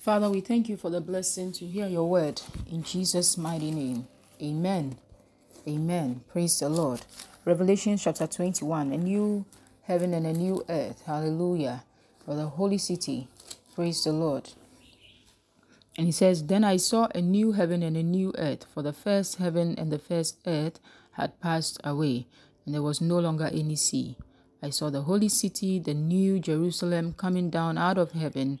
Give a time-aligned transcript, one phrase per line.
[0.00, 2.40] Father, we thank you for the blessing to hear your word
[2.70, 4.08] in Jesus' mighty name.
[4.42, 4.96] Amen.
[5.68, 6.22] Amen.
[6.32, 7.02] Praise the Lord.
[7.44, 9.44] Revelation chapter 21 A new
[9.82, 11.02] heaven and a new earth.
[11.04, 11.84] Hallelujah.
[12.24, 13.28] For the holy city.
[13.74, 14.48] Praise the Lord.
[15.98, 18.94] And he says, Then I saw a new heaven and a new earth, for the
[18.94, 20.80] first heaven and the first earth
[21.12, 22.26] had passed away,
[22.64, 24.16] and there was no longer any sea.
[24.62, 28.60] I saw the holy city, the new Jerusalem, coming down out of heaven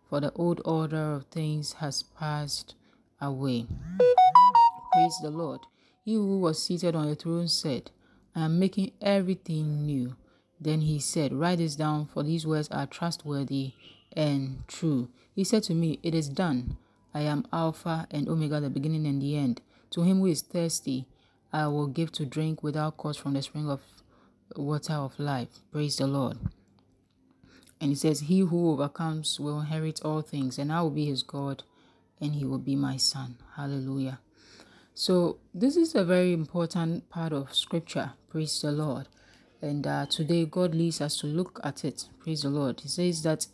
[0.11, 2.75] for the old order of things has passed
[3.21, 3.65] away.
[4.91, 5.61] Praise the Lord.
[6.03, 7.91] He who was seated on the throne said,
[8.35, 10.17] I am making everything new.
[10.59, 13.71] Then he said, Write this down, for these words are trustworthy
[14.11, 15.07] and true.
[15.33, 16.75] He said to me, It is done.
[17.13, 19.61] I am Alpha and Omega, the beginning and the end.
[19.91, 21.07] To him who is thirsty,
[21.53, 23.79] I will give to drink without cost from the spring of
[24.57, 25.59] water of life.
[25.71, 26.37] Praise the Lord.
[27.81, 31.23] And he says, He who overcomes will inherit all things, and I will be his
[31.23, 31.63] God,
[32.21, 33.37] and he will be my son.
[33.55, 34.19] Hallelujah.
[34.93, 38.11] So, this is a very important part of scripture.
[38.29, 39.07] Praise the Lord.
[39.63, 42.07] And uh, today, God leads us to look at it.
[42.19, 42.79] Praise the Lord.
[42.81, 43.47] He says that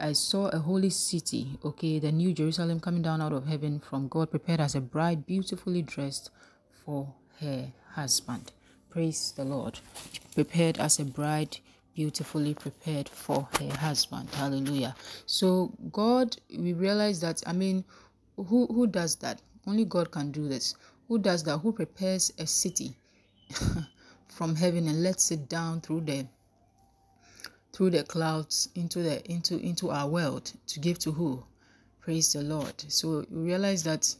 [0.00, 4.08] I saw a holy city, okay, the new Jerusalem coming down out of heaven from
[4.08, 6.30] God, prepared as a bride, beautifully dressed
[6.84, 8.52] for her husband.
[8.88, 9.80] Praise the Lord.
[10.34, 11.58] Prepared as a bride,
[11.94, 14.28] beautifully prepared for her husband.
[14.30, 14.94] Hallelujah.
[15.26, 17.84] So, God, we realize that, I mean,
[18.36, 19.40] who, who does that?
[19.66, 20.74] Only God can do this.
[21.08, 21.58] Who does that?
[21.58, 22.96] Who prepares a city
[24.28, 26.26] from heaven and lets it down through the
[27.72, 31.42] through the clouds into the into into our world to give to who?
[32.00, 32.74] Praise the Lord.
[32.88, 34.14] So we realize that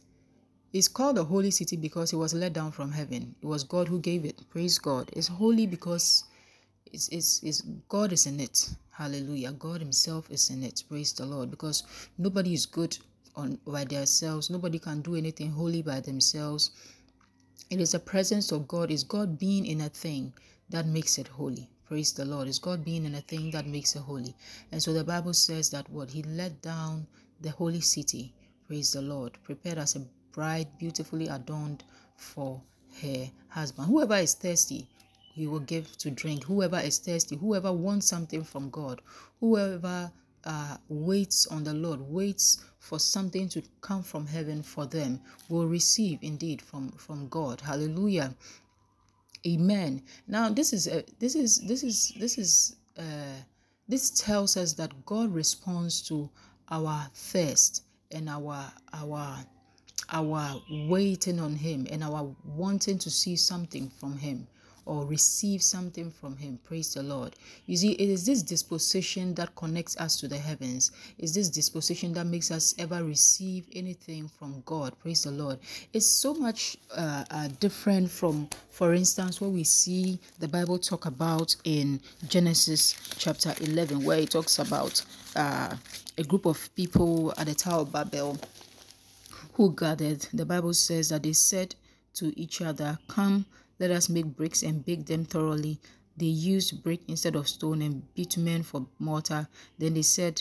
[0.73, 3.35] it's called the holy city because it was let down from heaven.
[3.41, 4.41] It was God who gave it.
[4.49, 5.09] Praise God.
[5.13, 6.25] It's holy because
[6.85, 8.69] it's, it's, it's God is in it.
[8.91, 9.51] Hallelujah.
[9.53, 10.83] God Himself is in it.
[10.89, 11.49] Praise the Lord.
[11.49, 11.83] Because
[12.17, 12.97] nobody is good
[13.35, 14.49] on by themselves.
[14.49, 16.71] Nobody can do anything holy by themselves.
[17.69, 18.91] It is the presence of God.
[18.91, 20.33] Is God being in a thing
[20.69, 21.69] that makes it holy.
[21.87, 22.47] Praise the Lord.
[22.47, 24.35] Is God being in a thing that makes it holy.
[24.71, 27.07] And so the Bible says that what He let down
[27.41, 28.33] the holy city.
[28.67, 29.37] Praise the Lord.
[29.43, 31.83] Prepared as a bride beautifully adorned
[32.15, 32.61] for
[33.01, 33.87] her husband.
[33.87, 34.87] Whoever is thirsty,
[35.33, 36.43] he will give to drink.
[36.43, 39.01] Whoever is thirsty, whoever wants something from God,
[39.39, 40.11] whoever
[40.43, 45.67] uh, waits on the Lord, waits for something to come from heaven for them, will
[45.67, 47.61] receive indeed from from God.
[47.61, 48.35] Hallelujah.
[49.47, 50.03] Amen.
[50.27, 53.39] Now this is uh, this is this is this is uh,
[53.87, 56.29] this tells us that God responds to
[56.69, 59.45] our thirst and our our
[60.09, 64.47] our waiting on Him and our wanting to see something from Him
[64.85, 66.59] or receive something from Him.
[66.63, 67.35] Praise the Lord.
[67.65, 70.91] You see, it is this disposition that connects us to the heavens.
[71.17, 74.97] It's this disposition that makes us ever receive anything from God.
[74.99, 75.59] Praise the Lord.
[75.93, 81.05] It's so much uh, uh, different from, for instance, what we see the Bible talk
[81.05, 85.03] about in Genesis chapter 11, where it talks about
[85.35, 85.75] uh,
[86.17, 88.37] a group of people at the Tower of Babel
[89.53, 90.25] who gathered.
[90.33, 91.75] The Bible says that they said
[92.15, 93.45] to each other, Come,
[93.81, 95.79] let us make bricks and bake them thoroughly.
[96.15, 99.47] They used brick instead of stone and bitumen for mortar.
[99.79, 100.39] Then they said,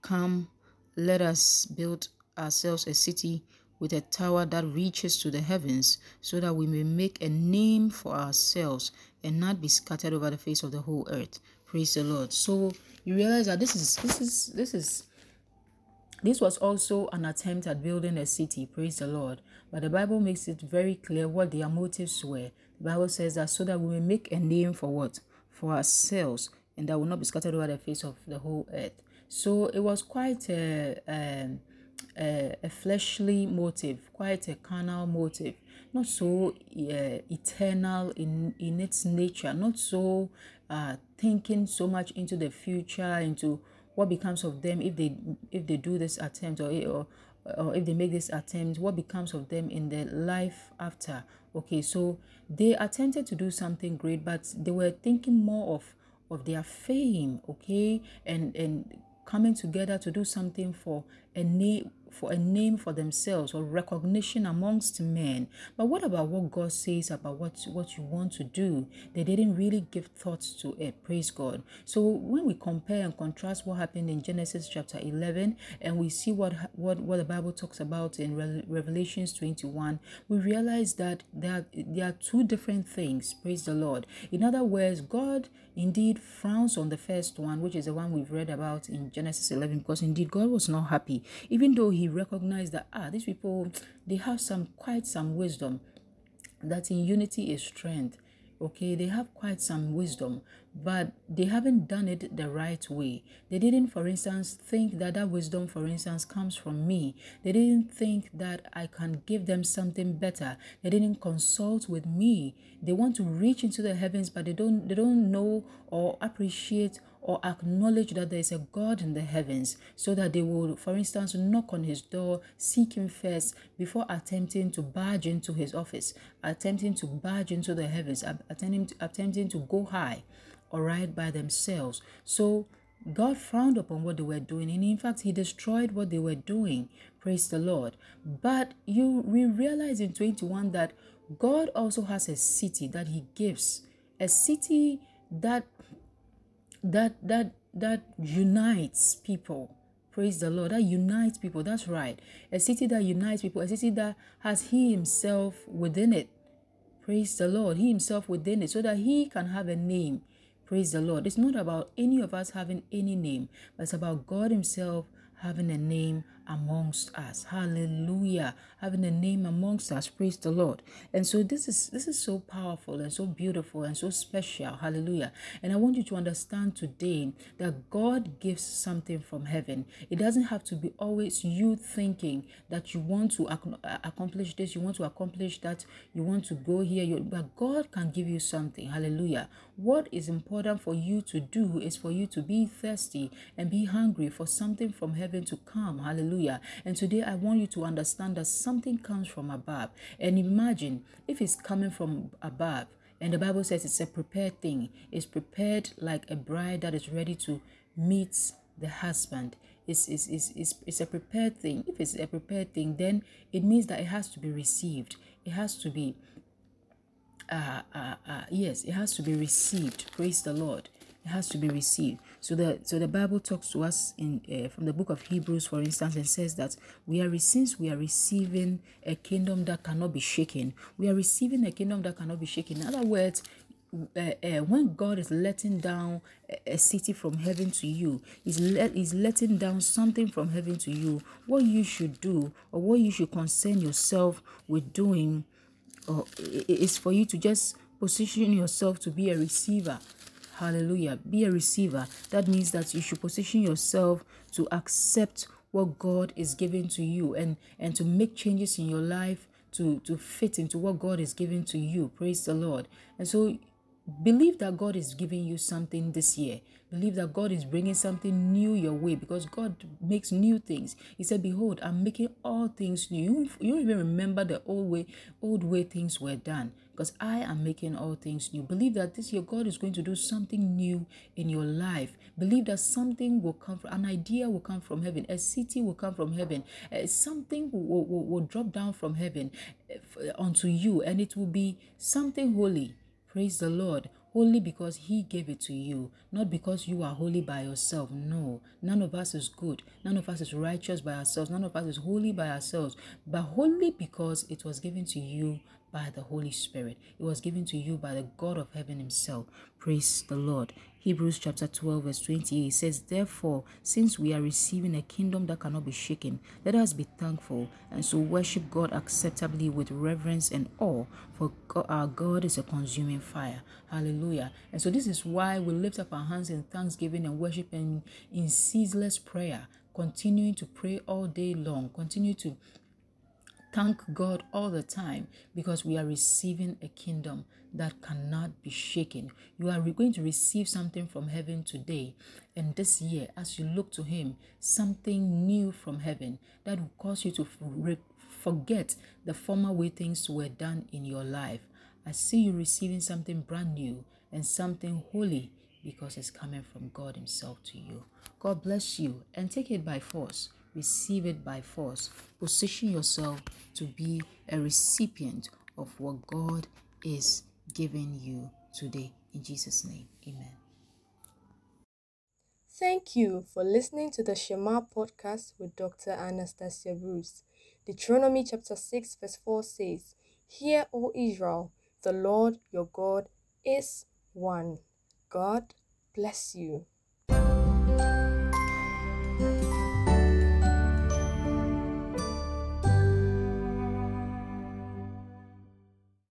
[0.00, 0.48] Come,
[0.96, 3.44] let us build ourselves a city
[3.78, 7.90] with a tower that reaches to the heavens, so that we may make a name
[7.90, 8.90] for ourselves
[9.22, 11.40] and not be scattered over the face of the whole earth.
[11.66, 12.32] Praise the Lord.
[12.32, 12.72] So
[13.04, 15.02] you realize that this is this is this is
[16.22, 19.40] this was also an attempt at building a city, praise the Lord.
[19.70, 22.50] But the Bible makes it very clear what their motives were.
[22.78, 25.20] The Bible says that so that we may make a name for what?
[25.50, 28.92] For ourselves, and that will not be scattered over the face of the whole earth.
[29.28, 31.50] So it was quite a, a,
[32.18, 35.54] a, a fleshly motive, quite a carnal motive,
[35.92, 40.30] not so uh, eternal in, in its nature, not so
[40.70, 43.60] uh, thinking so much into the future, into
[43.98, 45.12] what becomes of them if they
[45.50, 47.06] if they do this attempt or, or
[47.56, 51.24] or if they make this attempt, what becomes of them in their life after?
[51.52, 52.16] Okay, so
[52.48, 55.96] they attempted to do something great, but they were thinking more of
[56.30, 61.02] of their fame, okay, and and coming together to do something for
[61.34, 65.48] a name for a name for themselves or recognition amongst men.
[65.76, 68.86] But what about what God says about what, what you want to do?
[69.14, 71.02] They didn't really give thoughts to it.
[71.02, 71.62] Praise God.
[71.84, 76.32] So when we compare and contrast what happened in Genesis chapter 11 and we see
[76.32, 81.66] what what, what the Bible talks about in Re- Revelations 21, we realize that there,
[81.74, 83.34] there are two different things.
[83.34, 84.06] Praise the Lord.
[84.30, 88.32] In other words, God indeed frowns on the first one, which is the one we've
[88.32, 92.72] read about in Genesis 11, because indeed God was not happy, even though he recognized
[92.72, 93.72] that, ah, these people,
[94.06, 95.80] they have some quite some wisdom,
[96.62, 98.18] that in unity is strength
[98.60, 98.94] okay?
[98.94, 100.42] They have quite some wisdom
[100.74, 103.24] but they haven't done it the right way.
[103.50, 107.16] They didn't for instance think that that wisdom for instance comes from me.
[107.42, 110.56] They didn't think that i can give them something better.
[110.82, 112.54] They didn't consult with me.
[112.82, 117.00] They want to reach into the heavens but they don't they don't know or appreciate
[117.28, 120.96] or acknowledge that there is a God in the heavens so that they will, for
[120.96, 126.14] instance, knock on his door, seek him first before attempting to barge into his office,
[126.42, 130.22] attempting to barge into the heavens, attempting, attempting to go high,
[130.70, 132.00] or right, by themselves.
[132.24, 132.66] So
[133.12, 136.34] God frowned upon what they were doing, and in fact, He destroyed what they were
[136.34, 136.88] doing.
[137.20, 137.98] Praise the Lord.
[138.24, 140.94] But you we realize in 21 that
[141.38, 143.82] God also has a city that He gives,
[144.18, 145.00] a city
[145.30, 145.66] that
[146.82, 149.74] that that that unites people.
[150.12, 150.72] Praise the lord.
[150.72, 151.62] That unites people.
[151.62, 152.18] That's right.
[152.50, 156.28] A city that unites people a city that has he himself within it.
[157.02, 157.76] Praise the lord.
[157.76, 160.22] He himself within it so that he can have a name.
[160.66, 161.26] Praise the lord.
[161.26, 165.06] It's not about any of us having any name but it's about god himself
[165.42, 167.44] having a name amongst us.
[167.50, 168.54] Hallelujah.
[168.80, 170.08] Having a name amongst us.
[170.08, 170.82] Praise the Lord.
[171.12, 174.76] And so this is this is so powerful and so beautiful and so special.
[174.76, 175.32] Hallelujah.
[175.62, 179.84] And I want you to understand today that God gives something from heaven.
[180.10, 183.48] It doesn't have to be always you thinking that you want to
[184.04, 185.84] accomplish this, you want to accomplish that,
[186.14, 188.90] you want to go here, but God can give you something.
[188.90, 189.48] Hallelujah.
[189.76, 193.84] What is important for you to do is for you to be thirsty and be
[193.84, 196.00] hungry for something from heaven to come.
[196.00, 196.37] Hallelujah.
[196.38, 196.60] Hallelujah.
[196.84, 199.90] And today I want you to understand that something comes from above.
[200.20, 202.86] And imagine if it's coming from above,
[203.20, 207.08] and the Bible says it's a prepared thing, it's prepared like a bride that is
[207.08, 207.60] ready to
[207.96, 209.56] meet the husband.
[209.88, 211.82] It's, it's, it's, it's, it's a prepared thing.
[211.88, 215.16] If it's a prepared thing, then it means that it has to be received.
[215.44, 216.14] It has to be,
[217.50, 220.12] uh, uh, uh, yes, it has to be received.
[220.12, 220.88] Praise the Lord
[221.28, 224.68] it has to be received so the so the bible talks to us in uh,
[224.68, 226.74] from the book of hebrews for instance and says that
[227.06, 231.66] we are since we are receiving a kingdom that cannot be shaken we are receiving
[231.66, 233.42] a kingdom that cannot be shaken in other words
[234.16, 236.20] uh, uh, when God is letting down
[236.50, 240.76] a, a city from heaven to you, is let is letting down something from heaven
[240.80, 241.22] to you.
[241.46, 245.44] What you should do, or what you should concern yourself with doing,
[246.06, 246.26] or
[246.68, 249.98] is for you to just position yourself to be a receiver
[250.58, 251.20] Hallelujah.
[251.28, 252.08] Be a receiver.
[252.30, 257.32] That means that you should position yourself to accept what God is giving to you
[257.34, 261.32] and, and to make changes in your life to, to fit into what God is
[261.32, 262.10] giving to you.
[262.16, 262.88] Praise the Lord.
[263.20, 263.56] And so
[264.22, 266.60] believe that God is giving you something this year.
[266.90, 270.96] Believe that God is bringing something new your way because God makes new things.
[271.18, 275.06] He said, "Behold, I'm making all things new." You, don't even remember the old way,
[275.42, 278.62] old way things were done because I am making all things new.
[278.62, 281.04] Believe that this year God is going to do something new
[281.36, 282.12] in your life.
[282.38, 285.94] Believe that something will come from an idea will come from heaven, a city will
[285.94, 289.50] come from heaven, uh, something will, will, will drop down from heaven
[289.90, 292.94] uh, onto you, and it will be something holy.
[293.38, 297.40] Praise the Lord Holy because He gave it to you, not because you are holy
[297.40, 298.10] by yourself.
[298.10, 299.84] No, none of us is good.
[300.04, 301.48] None of us is righteous by ourselves.
[301.48, 302.96] None of us is holy by ourselves,
[303.28, 305.60] but holy because it was given to you
[305.92, 306.98] by the Holy Spirit.
[307.16, 309.46] It was given to you by the God of heaven Himself.
[309.78, 310.72] Praise the Lord.
[311.08, 315.86] Hebrews chapter 12, verse 28 says, Therefore, since we are receiving a kingdom that cannot
[315.86, 321.06] be shaken, let us be thankful and so worship God acceptably with reverence and awe,
[321.32, 323.62] for God, our God is a consuming fire.
[323.90, 324.52] Hallelujah.
[324.70, 328.02] And so, this is why we lift up our hands in thanksgiving and worship and
[328.30, 332.54] in ceaseless prayer, continuing to pray all day long, continue to
[333.72, 337.44] thank God all the time because we are receiving a kingdom
[337.74, 339.30] that cannot be shaken.
[339.58, 342.14] You are going to receive something from heaven today.
[342.56, 347.24] And this year, as you look to Him, something new from heaven that will cause
[347.24, 347.46] you to
[348.42, 348.94] forget
[349.24, 351.60] the former way things were done in your life.
[352.06, 355.52] I see you receiving something brand new and something holy
[355.84, 358.04] because it's coming from God Himself to you.
[358.40, 360.50] God bless you and take it by force.
[360.74, 362.10] Receive it by force.
[362.38, 363.42] Position yourself
[363.74, 366.66] to be a recipient of what God
[367.04, 367.42] is
[367.74, 369.12] giving you today.
[369.34, 370.52] In Jesus' name, amen.
[372.78, 376.12] Thank you for listening to the Shema podcast with Dr.
[376.12, 377.42] Anastasia Bruce.
[377.84, 380.14] Deuteronomy chapter 6, verse 4 says,
[380.46, 381.72] Hear, O Israel,
[382.02, 383.28] the Lord your God
[383.64, 384.78] is one.
[385.28, 385.74] God
[386.14, 386.86] bless you.